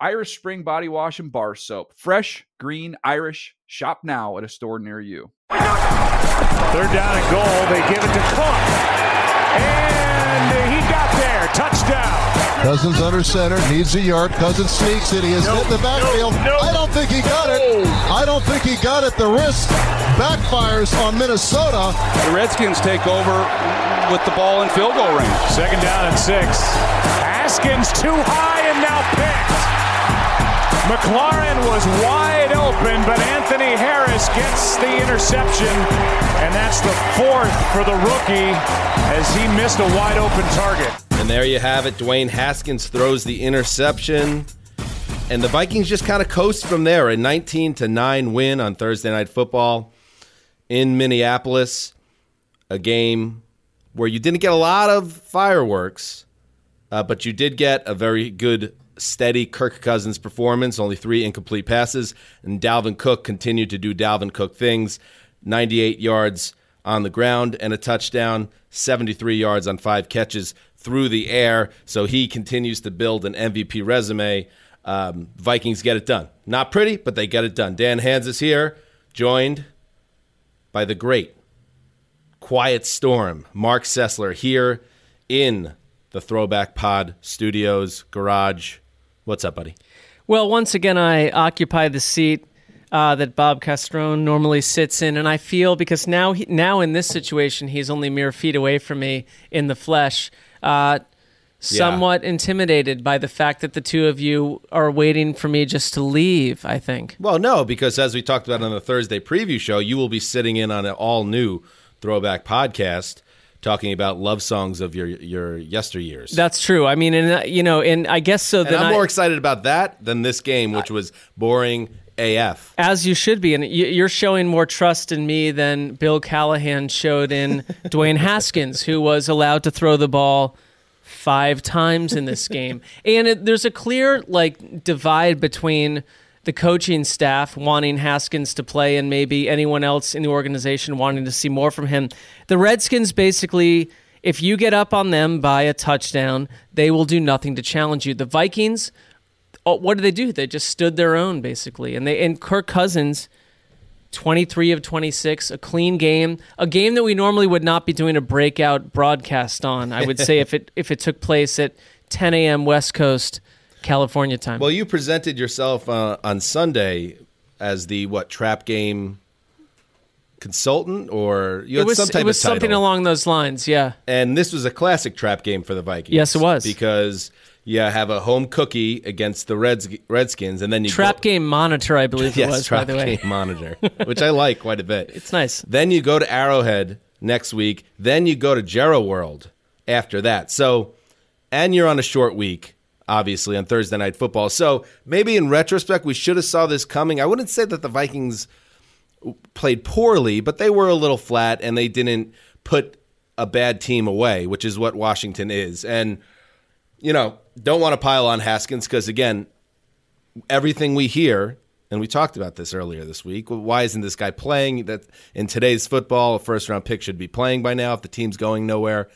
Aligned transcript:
Irish 0.00 0.38
Spring 0.38 0.62
Body 0.62 0.88
Wash 0.88 1.18
and 1.18 1.32
Bar 1.32 1.56
Soap. 1.56 1.92
Fresh, 1.96 2.46
green, 2.60 2.94
Irish. 3.02 3.56
Shop 3.66 4.00
now 4.04 4.38
at 4.38 4.44
a 4.44 4.48
store 4.48 4.78
near 4.78 5.00
you. 5.00 5.32
Third 5.50 6.92
down 6.94 7.18
and 7.18 7.30
goal. 7.34 7.58
They 7.66 7.82
give 7.90 7.98
it 7.98 8.12
to 8.14 8.22
Cook. 8.30 8.58
And 9.58 10.70
he 10.70 10.78
got 10.86 11.10
there. 11.18 11.48
Touchdown. 11.52 12.14
Cousins 12.62 13.00
under 13.00 13.24
center, 13.24 13.58
needs 13.70 13.96
a 13.96 14.00
yard. 14.00 14.30
Cousins 14.32 14.70
sneaks 14.70 15.12
it. 15.12 15.24
He 15.24 15.32
has 15.32 15.46
hit 15.46 15.66
the 15.66 15.82
backfield. 15.82 16.34
I 16.34 16.72
don't 16.72 16.90
think 16.92 17.10
he 17.10 17.20
got 17.22 17.50
it. 17.50 17.86
I 18.10 18.24
don't 18.24 18.44
think 18.44 18.62
he 18.62 18.76
got 18.82 19.02
it. 19.02 19.16
The 19.16 19.26
wrist 19.26 19.68
backfires 20.14 20.94
on 21.02 21.18
Minnesota. 21.18 21.90
The 22.26 22.32
Redskins 22.36 22.80
take 22.80 23.04
over 23.08 23.34
with 24.12 24.24
the 24.24 24.30
ball 24.36 24.62
in 24.62 24.68
field 24.70 24.94
goal 24.94 25.10
range. 25.18 25.38
Second 25.50 25.82
down 25.82 26.06
and 26.06 26.18
six. 26.18 26.62
Haskins 27.18 27.90
too 28.00 28.14
high 28.14 28.60
and 28.62 28.78
now 28.82 29.02
picked. 29.18 29.57
McLaurin 30.88 31.58
was 31.68 31.86
wide 32.02 32.52
open, 32.52 33.04
but 33.04 33.20
Anthony 33.20 33.76
Harris 33.76 34.26
gets 34.30 34.76
the 34.76 35.02
interception, 35.02 35.66
and 35.66 36.54
that's 36.54 36.80
the 36.80 36.94
fourth 37.12 37.52
for 37.72 37.84
the 37.84 37.94
rookie 38.06 38.56
as 39.12 39.36
he 39.36 39.46
missed 39.48 39.80
a 39.80 39.84
wide 39.94 40.16
open 40.16 40.44
target. 40.54 40.90
And 41.20 41.28
there 41.28 41.44
you 41.44 41.58
have 41.58 41.84
it. 41.84 41.98
Dwayne 41.98 42.30
Haskins 42.30 42.88
throws 42.88 43.22
the 43.22 43.42
interception. 43.42 44.46
And 45.28 45.42
the 45.42 45.48
Vikings 45.48 45.90
just 45.90 46.06
kind 46.06 46.22
of 46.22 46.30
coast 46.30 46.64
from 46.64 46.84
there. 46.84 47.10
A 47.10 47.18
19 47.18 47.74
to 47.74 47.86
9 47.86 48.32
win 48.32 48.58
on 48.58 48.74
Thursday 48.74 49.10
Night 49.10 49.28
Football 49.28 49.92
in 50.70 50.96
Minneapolis. 50.96 51.92
A 52.70 52.78
game 52.78 53.42
where 53.92 54.08
you 54.08 54.18
didn't 54.18 54.40
get 54.40 54.52
a 54.52 54.56
lot 54.56 54.88
of 54.88 55.12
fireworks, 55.12 56.24
uh, 56.90 57.02
but 57.02 57.26
you 57.26 57.34
did 57.34 57.58
get 57.58 57.86
a 57.86 57.94
very 57.94 58.30
good 58.30 58.74
steady 58.98 59.46
Kirk 59.46 59.80
Cousins 59.80 60.18
performance, 60.18 60.78
only 60.78 60.96
three 60.96 61.24
incomplete 61.24 61.66
passes, 61.66 62.14
and 62.42 62.60
Dalvin 62.60 62.98
Cook 62.98 63.24
continued 63.24 63.70
to 63.70 63.78
do 63.78 63.94
Dalvin 63.94 64.32
Cook 64.32 64.56
things 64.56 64.98
98 65.42 66.00
yards 66.00 66.54
on 66.84 67.02
the 67.02 67.10
ground 67.10 67.56
and 67.60 67.72
a 67.72 67.76
touchdown, 67.76 68.48
73 68.70 69.36
yards 69.36 69.66
on 69.66 69.78
five 69.78 70.08
catches 70.08 70.54
through 70.76 71.08
the 71.08 71.30
air. 71.30 71.70
So 71.84 72.06
he 72.06 72.26
continues 72.26 72.80
to 72.82 72.90
build 72.90 73.24
an 73.24 73.34
MVP 73.34 73.86
resume. 73.86 74.48
Um, 74.84 75.28
Vikings 75.36 75.82
get 75.82 75.96
it 75.96 76.06
done. 76.06 76.28
Not 76.46 76.72
pretty, 76.72 76.96
but 76.96 77.14
they 77.14 77.26
get 77.26 77.44
it 77.44 77.54
done. 77.54 77.76
Dan 77.76 78.00
Hanzus 78.00 78.28
is 78.28 78.38
here, 78.40 78.76
joined 79.12 79.66
by 80.72 80.84
the 80.84 80.94
great 80.94 81.36
Quiet 82.40 82.86
Storm, 82.86 83.46
Marc 83.52 83.84
Sessler, 83.84 84.32
here 84.32 84.80
in 85.28 85.74
the 86.10 86.20
Throwback 86.20 86.74
Pod 86.74 87.14
Studios 87.20 88.04
garage 88.10 88.78
What's 89.28 89.44
up, 89.44 89.56
buddy? 89.56 89.74
Well, 90.26 90.48
once 90.48 90.74
again, 90.74 90.96
I 90.96 91.28
occupy 91.30 91.88
the 91.88 92.00
seat 92.00 92.46
uh, 92.90 93.14
that 93.16 93.36
Bob 93.36 93.60
Castrone 93.60 94.20
normally 94.20 94.62
sits 94.62 95.02
in, 95.02 95.18
and 95.18 95.28
I 95.28 95.36
feel 95.36 95.76
because 95.76 96.06
now, 96.06 96.32
he, 96.32 96.46
now 96.48 96.80
in 96.80 96.94
this 96.94 97.06
situation, 97.06 97.68
he's 97.68 97.90
only 97.90 98.08
mere 98.08 98.32
feet 98.32 98.56
away 98.56 98.78
from 98.78 99.00
me 99.00 99.26
in 99.50 99.66
the 99.66 99.74
flesh. 99.74 100.30
Uh, 100.62 101.00
somewhat 101.60 102.22
yeah. 102.22 102.30
intimidated 102.30 103.04
by 103.04 103.18
the 103.18 103.28
fact 103.28 103.60
that 103.60 103.74
the 103.74 103.82
two 103.82 104.06
of 104.06 104.18
you 104.18 104.62
are 104.72 104.90
waiting 104.90 105.34
for 105.34 105.48
me 105.48 105.66
just 105.66 105.92
to 105.92 106.00
leave. 106.00 106.64
I 106.64 106.78
think. 106.78 107.16
Well, 107.20 107.38
no, 107.38 107.66
because 107.66 107.98
as 107.98 108.14
we 108.14 108.22
talked 108.22 108.48
about 108.48 108.62
on 108.62 108.70
the 108.70 108.80
Thursday 108.80 109.20
preview 109.20 109.60
show, 109.60 109.78
you 109.78 109.98
will 109.98 110.08
be 110.08 110.20
sitting 110.20 110.56
in 110.56 110.70
on 110.70 110.86
an 110.86 110.92
all 110.92 111.24
new 111.24 111.62
throwback 112.00 112.46
podcast 112.46 113.20
talking 113.62 113.92
about 113.92 114.18
love 114.18 114.42
songs 114.42 114.80
of 114.80 114.94
your 114.94 115.06
your 115.06 115.58
yesteryears. 115.58 116.30
That's 116.30 116.62
true. 116.62 116.86
I 116.86 116.94
mean, 116.94 117.14
and 117.14 117.32
uh, 117.32 117.46
you 117.46 117.62
know, 117.62 117.80
and 117.82 118.06
I 118.06 118.20
guess 118.20 118.42
so. 118.42 118.64
And 118.64 118.74
I'm 118.74 118.86
I, 118.86 118.92
more 118.92 119.04
excited 119.04 119.38
about 119.38 119.64
that 119.64 120.02
than 120.04 120.22
this 120.22 120.40
game, 120.40 120.72
which 120.72 120.90
was 120.90 121.12
boring 121.36 121.88
AF. 122.18 122.74
As 122.78 123.06
you 123.06 123.14
should 123.14 123.40
be, 123.40 123.54
and 123.54 123.64
you're 123.64 124.08
showing 124.08 124.46
more 124.46 124.66
trust 124.66 125.12
in 125.12 125.26
me 125.26 125.50
than 125.50 125.94
Bill 125.94 126.20
Callahan 126.20 126.88
showed 126.88 127.32
in 127.32 127.62
Dwayne 127.86 128.16
Haskins, 128.16 128.82
who 128.82 129.00
was 129.00 129.28
allowed 129.28 129.62
to 129.64 129.70
throw 129.70 129.96
the 129.96 130.08
ball 130.08 130.56
five 131.02 131.62
times 131.62 132.14
in 132.14 132.26
this 132.26 132.48
game. 132.48 132.80
And 133.04 133.26
it, 133.26 133.44
there's 133.44 133.64
a 133.64 133.70
clear 133.70 134.22
like 134.28 134.84
divide 134.84 135.40
between 135.40 136.04
the 136.48 136.52
coaching 136.54 137.04
staff 137.04 137.58
wanting 137.58 137.98
Haskins 137.98 138.54
to 138.54 138.62
play 138.62 138.96
and 138.96 139.10
maybe 139.10 139.50
anyone 139.50 139.84
else 139.84 140.14
in 140.14 140.22
the 140.22 140.30
organization 140.30 140.96
wanting 140.96 141.26
to 141.26 141.30
see 141.30 141.50
more 141.50 141.70
from 141.70 141.88
him. 141.88 142.08
The 142.46 142.56
Redskins 142.56 143.12
basically, 143.12 143.90
if 144.22 144.42
you 144.42 144.56
get 144.56 144.72
up 144.72 144.94
on 144.94 145.10
them 145.10 145.42
by 145.42 145.60
a 145.60 145.74
touchdown, 145.74 146.48
they 146.72 146.90
will 146.90 147.04
do 147.04 147.20
nothing 147.20 147.54
to 147.56 147.60
challenge 147.60 148.06
you. 148.06 148.14
The 148.14 148.24
Vikings, 148.24 148.92
oh, 149.66 149.74
what 149.74 149.98
did 149.98 150.04
they 150.04 150.10
do? 150.10 150.32
They 150.32 150.46
just 150.46 150.70
stood 150.70 150.96
their 150.96 151.16
own 151.16 151.42
basically, 151.42 151.94
and 151.94 152.06
they 152.06 152.24
and 152.24 152.40
Kirk 152.40 152.66
Cousins. 152.66 153.28
23 154.12 154.72
of 154.72 154.80
26, 154.80 155.50
a 155.50 155.58
clean 155.58 155.98
game, 155.98 156.38
a 156.56 156.66
game 156.66 156.94
that 156.94 157.02
we 157.02 157.12
normally 157.12 157.46
would 157.46 157.62
not 157.62 157.84
be 157.84 157.92
doing 157.92 158.16
a 158.16 158.22
breakout 158.22 158.90
broadcast 158.90 159.66
on. 159.66 159.92
I 159.92 160.06
would 160.06 160.18
say 160.18 160.38
if 160.40 160.54
it 160.54 160.70
if 160.76 160.90
it 160.90 160.98
took 160.98 161.20
place 161.20 161.58
at 161.58 161.76
10 162.08 162.32
a.m. 162.32 162.64
West 162.64 162.94
Coast 162.94 163.42
California 163.82 164.38
time. 164.38 164.60
Well, 164.60 164.70
you 164.70 164.84
presented 164.84 165.38
yourself 165.38 165.88
uh, 165.88 166.18
on 166.24 166.40
Sunday 166.40 167.18
as 167.60 167.86
the 167.86 168.06
what 168.06 168.28
trap 168.28 168.64
game 168.64 169.18
consultant, 170.40 171.10
or 171.10 171.64
you 171.66 171.78
had 171.78 171.86
was, 171.86 171.96
some 171.96 172.08
type 172.08 172.22
it 172.22 172.24
was 172.24 172.38
of 172.38 172.42
title. 172.42 172.56
something 172.56 172.72
along 172.72 173.02
those 173.02 173.26
lines. 173.26 173.66
Yeah, 173.66 173.92
and 174.06 174.36
this 174.36 174.52
was 174.52 174.64
a 174.64 174.70
classic 174.70 175.16
trap 175.16 175.42
game 175.42 175.62
for 175.62 175.74
the 175.74 175.82
Vikings. 175.82 176.14
Yes, 176.14 176.34
it 176.34 176.40
was 176.40 176.64
because 176.64 177.30
you 177.64 177.80
have 177.80 178.10
a 178.10 178.20
home 178.20 178.46
cookie 178.46 179.02
against 179.04 179.46
the 179.46 179.56
Reds, 179.56 179.88
Redskins, 180.08 180.62
and 180.62 180.72
then 180.72 180.84
you 180.84 180.90
trap 180.90 181.16
go, 181.16 181.22
game 181.22 181.46
monitor. 181.46 181.96
I 181.96 182.06
believe 182.06 182.36
yes, 182.36 182.48
it 182.48 182.50
was. 182.50 182.66
Trap 182.66 182.80
by 182.80 182.84
the 182.92 182.96
way. 182.98 183.16
Trap 183.16 183.22
game 183.22 183.28
monitor, 183.28 183.76
which 184.04 184.22
I 184.22 184.30
like 184.30 184.60
quite 184.60 184.80
a 184.80 184.84
bit. 184.84 185.10
It's 185.14 185.32
nice. 185.32 185.62
Then 185.62 185.90
you 185.90 186.02
go 186.02 186.18
to 186.18 186.32
Arrowhead 186.32 186.98
next 187.20 187.52
week. 187.52 187.84
Then 187.98 188.26
you 188.26 188.36
go 188.36 188.54
to 188.54 188.62
Jerry 188.62 188.98
World 188.98 189.50
after 189.86 190.20
that. 190.22 190.50
So, 190.50 190.94
and 191.50 191.74
you're 191.74 191.88
on 191.88 191.98
a 191.98 192.02
short 192.02 192.34
week 192.34 192.74
obviously 193.08 193.56
on 193.56 193.64
Thursday 193.64 193.96
night 193.96 194.16
football. 194.16 194.50
So 194.50 194.84
maybe 195.04 195.36
in 195.36 195.48
retrospect 195.48 196.04
we 196.04 196.14
should 196.14 196.36
have 196.36 196.44
saw 196.44 196.66
this 196.66 196.84
coming. 196.84 197.20
I 197.20 197.26
wouldn't 197.26 197.50
say 197.50 197.64
that 197.64 197.82
the 197.82 197.88
Vikings 197.88 198.46
played 199.54 199.84
poorly, 199.84 200.40
but 200.40 200.58
they 200.58 200.70
were 200.70 200.88
a 200.88 200.94
little 200.94 201.18
flat 201.18 201.60
and 201.62 201.76
they 201.76 201.88
didn't 201.88 202.34
put 202.64 202.96
a 203.36 203.46
bad 203.46 203.80
team 203.80 204.06
away, 204.06 204.46
which 204.46 204.64
is 204.64 204.78
what 204.78 204.94
Washington 204.94 205.50
is. 205.50 205.84
And 205.84 206.18
you 206.98 207.12
know, 207.12 207.38
don't 207.60 207.80
want 207.80 207.92
to 207.92 207.96
pile 207.96 208.26
on 208.26 208.40
Haskins 208.40 208.86
because 208.86 209.08
again, 209.08 209.46
everything 210.50 210.94
we 210.94 211.06
hear 211.06 211.58
and 211.90 212.00
we 212.00 212.06
talked 212.06 212.36
about 212.36 212.56
this 212.56 212.74
earlier 212.74 213.04
this 213.04 213.24
week. 213.24 213.48
Why 213.48 213.84
isn't 213.84 214.02
this 214.02 214.16
guy 214.16 214.30
playing? 214.30 214.84
That 214.86 215.04
in 215.34 215.46
today's 215.46 215.86
football, 215.86 216.34
a 216.34 216.38
first 216.38 216.68
round 216.68 216.84
pick 216.84 217.00
should 217.02 217.16
be 217.16 217.28
playing 217.28 217.62
by 217.62 217.74
now 217.74 217.94
if 217.94 218.02
the 218.02 218.08
team's 218.08 218.36
going 218.36 218.66
nowhere 218.66 219.08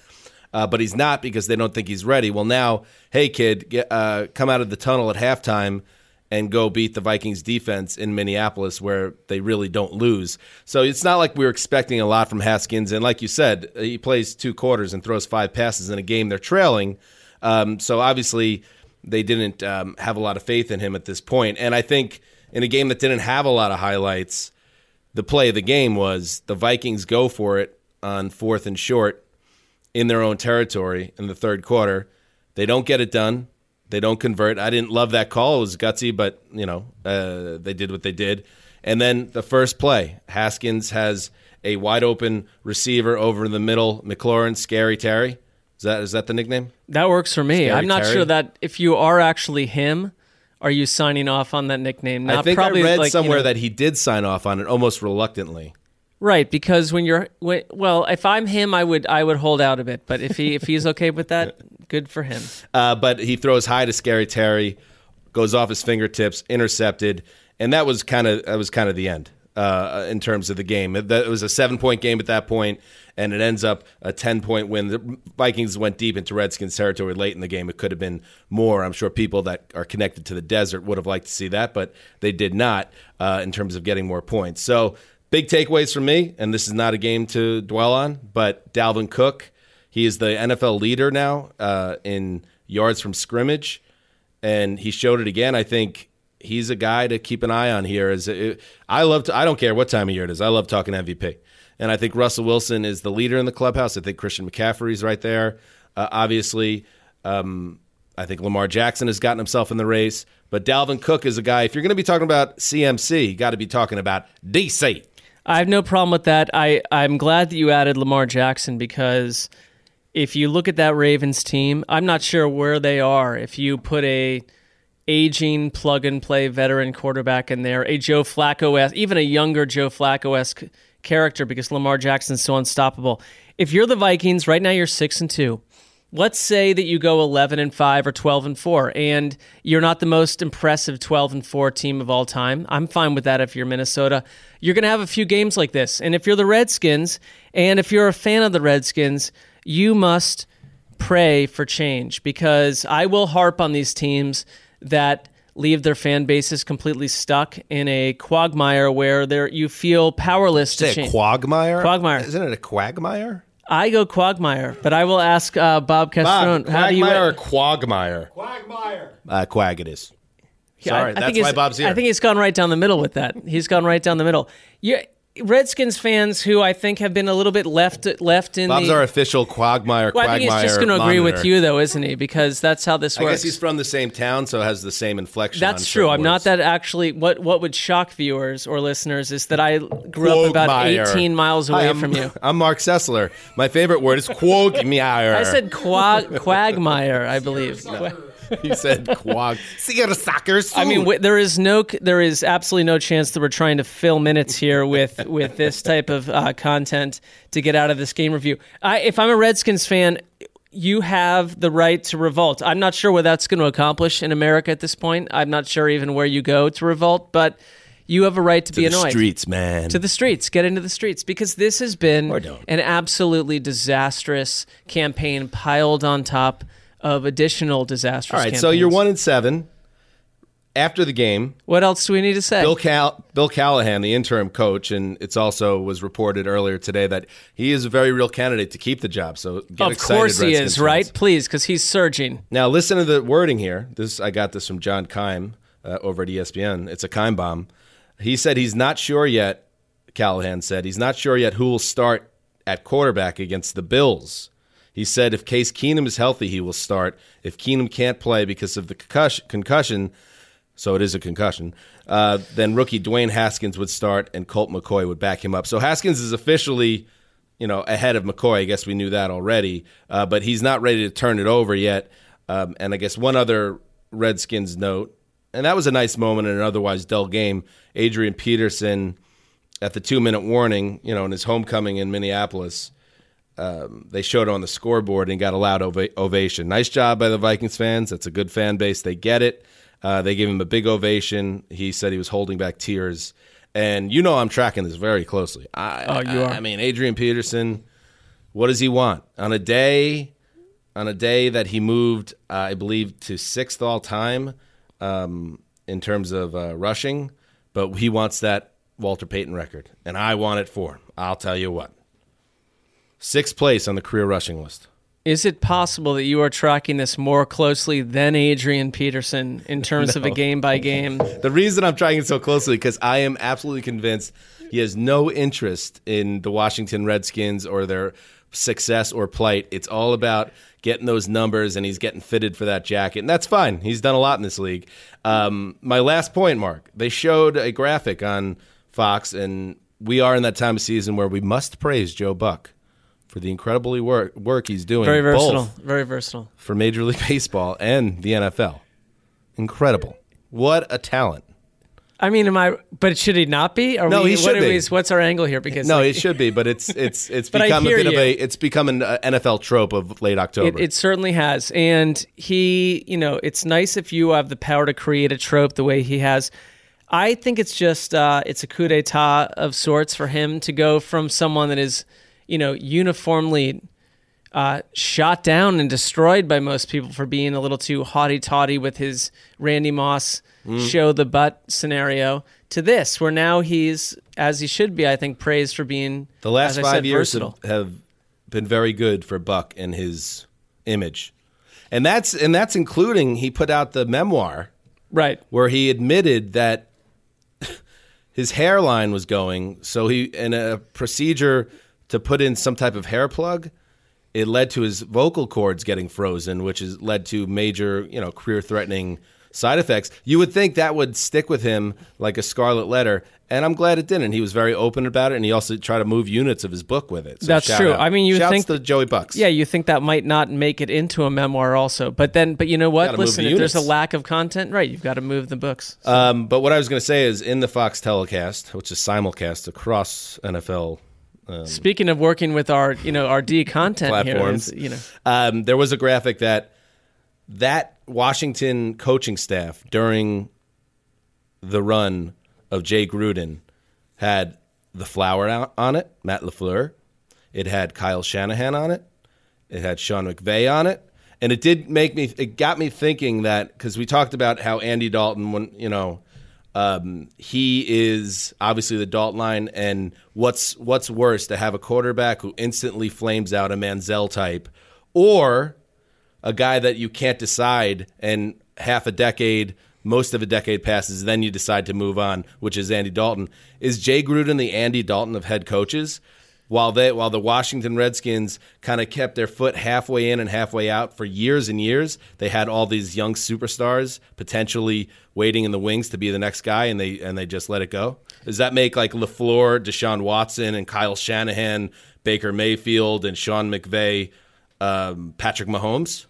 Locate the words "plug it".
403.26-404.46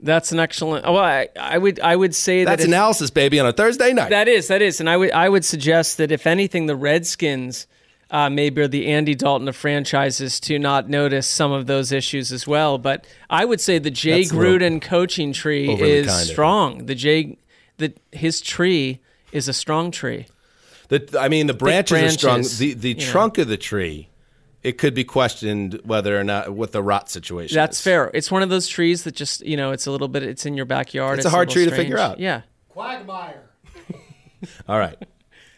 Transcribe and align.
that's 0.00 0.32
an 0.32 0.38
excellent. 0.38 0.84
Well, 0.84 0.98
I, 0.98 1.28
I 1.40 1.56
would, 1.56 1.80
I 1.80 1.96
would 1.96 2.14
say 2.14 2.44
That's 2.44 2.62
that 2.62 2.68
analysis, 2.68 3.10
baby, 3.10 3.40
on 3.40 3.46
a 3.46 3.54
Thursday 3.54 3.94
night. 3.94 4.10
That 4.10 4.28
is, 4.28 4.48
that 4.48 4.60
is, 4.60 4.80
and 4.80 4.88
I 4.88 4.98
would, 4.98 5.12
I 5.12 5.30
would 5.30 5.46
suggest 5.46 5.96
that 5.96 6.12
if 6.12 6.26
anything, 6.26 6.66
the 6.66 6.76
Redskins 6.76 7.66
uh, 8.10 8.30
maybe 8.30 8.62
are 8.62 8.68
the 8.68 8.86
Andy 8.86 9.14
Dalton 9.14 9.48
of 9.48 9.56
franchises 9.56 10.40
to 10.40 10.58
not 10.58 10.88
notice 10.88 11.26
some 11.26 11.52
of 11.52 11.66
those 11.66 11.92
issues 11.92 12.32
as 12.32 12.46
well. 12.46 12.78
But 12.78 13.06
I 13.28 13.44
would 13.44 13.60
say 13.60 13.78
the 13.78 13.90
Jay 13.90 14.22
That's 14.22 14.32
Gruden 14.32 14.80
coaching 14.80 15.32
tree 15.32 15.70
is 15.70 16.06
kind 16.06 16.20
of 16.22 16.26
strong. 16.26 16.86
The 16.86 16.94
Jay, 16.94 17.38
the 17.76 17.92
his 18.12 18.40
tree 18.40 19.00
is 19.32 19.48
a 19.48 19.52
strong 19.52 19.90
tree. 19.90 20.26
The, 20.88 21.18
I 21.20 21.28
mean, 21.28 21.46
the 21.46 21.54
branches, 21.54 22.02
are 22.02 22.18
strong. 22.18 22.42
The 22.42 22.74
the 22.74 22.88
you 22.90 22.94
know. 22.94 23.00
trunk 23.00 23.36
of 23.36 23.48
the 23.48 23.58
tree, 23.58 24.08
it 24.62 24.78
could 24.78 24.94
be 24.94 25.04
questioned 25.04 25.78
whether 25.84 26.18
or 26.18 26.24
not 26.24 26.50
what 26.54 26.72
the 26.72 26.82
rot 26.82 27.10
situation. 27.10 27.54
That's 27.54 27.78
is. 27.78 27.84
fair. 27.84 28.10
It's 28.14 28.30
one 28.30 28.42
of 28.42 28.48
those 28.48 28.68
trees 28.68 29.04
that 29.04 29.14
just 29.14 29.44
you 29.44 29.56
know, 29.56 29.72
it's 29.72 29.86
a 29.86 29.90
little 29.90 30.08
bit. 30.08 30.22
It's 30.22 30.46
in 30.46 30.54
your 30.54 30.64
backyard. 30.64 31.18
It's 31.18 31.26
a 31.26 31.30
hard 31.30 31.48
little 31.48 31.62
tree 31.62 31.70
to 31.70 31.76
figure 31.76 31.98
out. 31.98 32.20
Yeah. 32.20 32.42
Quagmire. 32.70 33.50
All 34.68 34.78
right. 34.78 34.96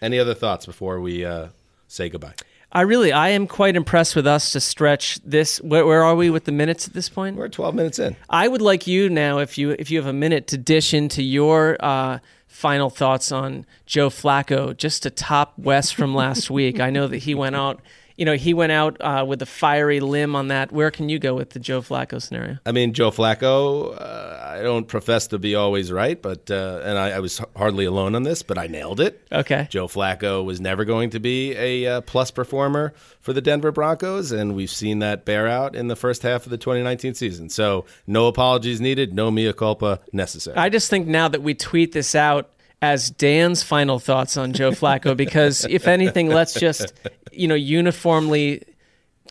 Any 0.02 0.18
other 0.18 0.34
thoughts 0.34 0.66
before 0.66 0.98
we 1.00 1.24
uh, 1.24 1.48
say 1.90 2.08
goodbye? 2.08 2.34
I 2.72 2.82
really, 2.82 3.10
I 3.10 3.30
am 3.30 3.48
quite 3.48 3.74
impressed 3.74 4.14
with 4.14 4.28
us 4.28 4.52
to 4.52 4.60
stretch 4.60 5.18
this. 5.24 5.60
Where, 5.60 5.84
where 5.84 6.04
are 6.04 6.14
we 6.14 6.30
with 6.30 6.44
the 6.44 6.52
minutes 6.52 6.86
at 6.86 6.94
this 6.94 7.08
point? 7.08 7.36
We're 7.36 7.48
12 7.48 7.74
minutes 7.74 7.98
in. 7.98 8.14
I 8.28 8.46
would 8.46 8.62
like 8.62 8.86
you 8.86 9.08
now, 9.08 9.38
if 9.38 9.58
you 9.58 9.70
if 9.70 9.90
you 9.90 9.98
have 9.98 10.06
a 10.06 10.12
minute, 10.12 10.46
to 10.48 10.56
dish 10.56 10.94
into 10.94 11.20
your 11.20 11.76
uh, 11.80 12.20
final 12.46 12.88
thoughts 12.88 13.32
on 13.32 13.66
Joe 13.86 14.08
Flacco, 14.08 14.76
just 14.76 15.02
to 15.02 15.10
top 15.10 15.58
West 15.58 15.96
from 15.96 16.14
last 16.14 16.48
week. 16.48 16.78
I 16.78 16.90
know 16.90 17.08
that 17.08 17.18
he 17.18 17.34
went 17.34 17.56
out. 17.56 17.80
You 18.20 18.26
know, 18.26 18.34
he 18.34 18.52
went 18.52 18.70
out 18.70 19.00
uh, 19.00 19.24
with 19.26 19.40
a 19.40 19.46
fiery 19.46 20.00
limb 20.00 20.36
on 20.36 20.48
that. 20.48 20.70
Where 20.72 20.90
can 20.90 21.08
you 21.08 21.18
go 21.18 21.34
with 21.34 21.50
the 21.50 21.58
Joe 21.58 21.80
Flacco 21.80 22.20
scenario? 22.20 22.58
I 22.66 22.72
mean, 22.72 22.92
Joe 22.92 23.10
Flacco. 23.10 23.98
Uh, 23.98 24.36
I 24.46 24.60
don't 24.60 24.86
profess 24.86 25.28
to 25.28 25.38
be 25.38 25.54
always 25.54 25.90
right, 25.90 26.20
but 26.20 26.50
uh, 26.50 26.82
and 26.84 26.98
I, 26.98 27.12
I 27.12 27.20
was 27.20 27.40
hardly 27.56 27.86
alone 27.86 28.14
on 28.14 28.24
this, 28.24 28.42
but 28.42 28.58
I 28.58 28.66
nailed 28.66 29.00
it. 29.00 29.26
Okay. 29.32 29.68
Joe 29.70 29.88
Flacco 29.88 30.44
was 30.44 30.60
never 30.60 30.84
going 30.84 31.08
to 31.10 31.18
be 31.18 31.56
a 31.56 31.86
uh, 31.86 32.00
plus 32.02 32.30
performer 32.30 32.92
for 33.22 33.32
the 33.32 33.40
Denver 33.40 33.72
Broncos, 33.72 34.32
and 34.32 34.54
we've 34.54 34.68
seen 34.68 34.98
that 34.98 35.24
bear 35.24 35.48
out 35.48 35.74
in 35.74 35.88
the 35.88 35.96
first 35.96 36.22
half 36.22 36.44
of 36.44 36.50
the 36.50 36.58
2019 36.58 37.14
season. 37.14 37.48
So, 37.48 37.86
no 38.06 38.26
apologies 38.26 38.82
needed, 38.82 39.14
no 39.14 39.30
mea 39.30 39.54
culpa 39.54 39.98
necessary. 40.12 40.58
I 40.58 40.68
just 40.68 40.90
think 40.90 41.06
now 41.06 41.28
that 41.28 41.42
we 41.42 41.54
tweet 41.54 41.92
this 41.92 42.14
out 42.14 42.50
as 42.82 43.10
Dan's 43.10 43.62
final 43.62 43.98
thoughts 43.98 44.36
on 44.36 44.52
Joe 44.52 44.70
Flacco, 44.72 45.16
because 45.16 45.64
if 45.68 45.86
anything, 45.86 46.28
let's 46.28 46.54
just 46.54 46.92
you 47.32 47.46
know 47.46 47.54
uniformly, 47.54 48.62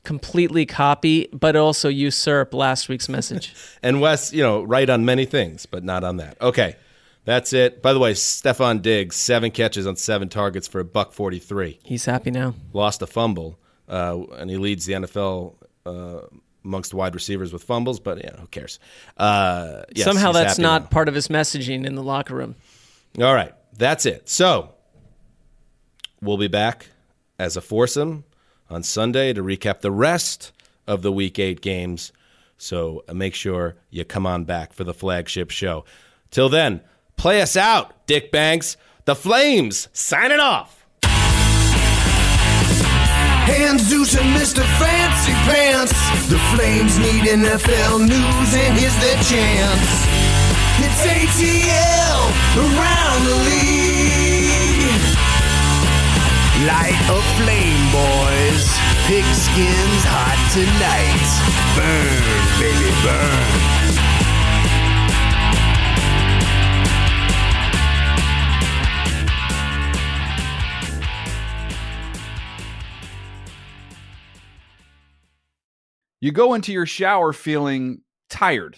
completely 0.04 0.66
copy, 0.66 1.28
but 1.34 1.56
also 1.56 1.90
usurp 1.90 2.54
last 2.54 2.90
week's 2.90 3.10
message. 3.10 3.54
and 3.84 4.02
Wes, 4.02 4.32
you 4.34 4.44
know, 4.44 4.64
right 4.64 4.90
on 4.90 5.06
many 5.06 5.26
things, 5.26 5.66
but 5.66 5.84
not 5.84 6.04
on 6.04 6.18
that. 6.18 6.40
Okay, 6.42 6.76
that's 7.26 7.54
it. 7.54 7.82
By 7.82 7.94
the 7.94 8.00
way, 8.00 8.14
Stefon 8.14 8.82
Diggs, 8.82 9.16
seven 9.16 9.52
catches 9.52 9.88
on 9.88 9.96
seven 9.96 10.30
targets 10.30 10.68
for 10.68 10.80
a 10.80 10.86
buck 10.86 11.12
43. 11.14 11.80
He's 11.84 12.06
happy 12.06 12.32
now. 12.32 12.54
Lost 12.74 13.02
a 13.02 13.08
fumble, 13.08 13.58
uh, 13.88 14.20
and 14.38 14.50
he 14.50 14.58
leads 14.58 14.86
the 14.86 14.94
NFL. 14.94 15.56
Uh, 15.86 16.20
Amongst 16.66 16.94
wide 16.94 17.16
receivers 17.16 17.54
with 17.54 17.64
fumbles, 17.64 18.02
but 18.02 18.18
yeah, 18.22 18.36
who 18.36 18.46
cares? 18.48 18.80
Uh, 19.16 19.84
yes, 19.96 20.04
Somehow 20.04 20.34
that's 20.34 20.60
not 20.60 20.82
now. 20.84 20.88
part 20.90 21.08
of 21.08 21.16
his 21.16 21.30
messaging 21.30 21.86
in 21.86 21.96
the 21.96 22.04
locker 22.04 22.36
room. 22.36 22.56
All 23.18 23.34
right, 23.34 23.54
that's 23.78 24.06
it. 24.06 24.30
So 24.30 24.74
we'll 26.22 26.38
be 26.38 26.48
back 26.48 26.88
as 27.38 27.58
a 27.58 27.62
foursome 27.62 28.24
on 28.70 28.84
Sunday 28.84 29.34
to 29.34 29.42
recap 29.42 29.82
the 29.82 29.92
rest 29.92 30.52
of 30.88 31.02
the 31.02 31.12
Week 31.12 31.40
Eight 31.40 31.62
games. 31.62 32.12
So 32.58 33.04
uh, 33.08 33.14
make 33.14 33.36
sure 33.36 33.76
you 33.90 34.06
come 34.06 34.26
on 34.28 34.44
back 34.44 34.74
for 34.74 34.84
the 34.84 34.94
flagship 34.94 35.50
show. 35.50 35.86
Till 36.30 36.50
then, 36.50 36.82
play 37.16 37.42
us 37.42 37.56
out, 37.58 38.06
Dick 38.06 38.32
Banks. 38.32 38.78
The 39.06 39.16
Flames 39.16 39.88
signing 39.94 40.40
off. 40.40 40.86
And 43.52 43.80
Zeus 43.80 44.14
Mr. 44.16 44.64
Fancy 44.78 45.32
Pants. 45.50 45.92
The 46.30 46.38
Flames 46.54 47.00
need 47.00 47.24
NFL 47.24 48.00
news, 48.02 48.54
and 48.54 48.78
here's 48.78 48.96
their 49.02 49.24
chance. 49.24 50.19
It's 50.82 51.04
ATL 51.06 52.20
around 52.56 53.26
the 53.26 53.36
league. 53.48 54.90
Light 56.66 57.00
a 57.10 57.20
flame, 57.36 57.86
boys. 57.92 58.66
Pigskins 59.08 60.04
hot 60.08 60.40
tonight. 60.54 61.30
Burn, 61.76 62.24
baby, 62.60 62.92
burn. 63.04 63.70
You 76.22 76.32
go 76.32 76.54
into 76.54 76.72
your 76.72 76.86
shower 76.86 77.34
feeling 77.34 78.02
tired 78.30 78.78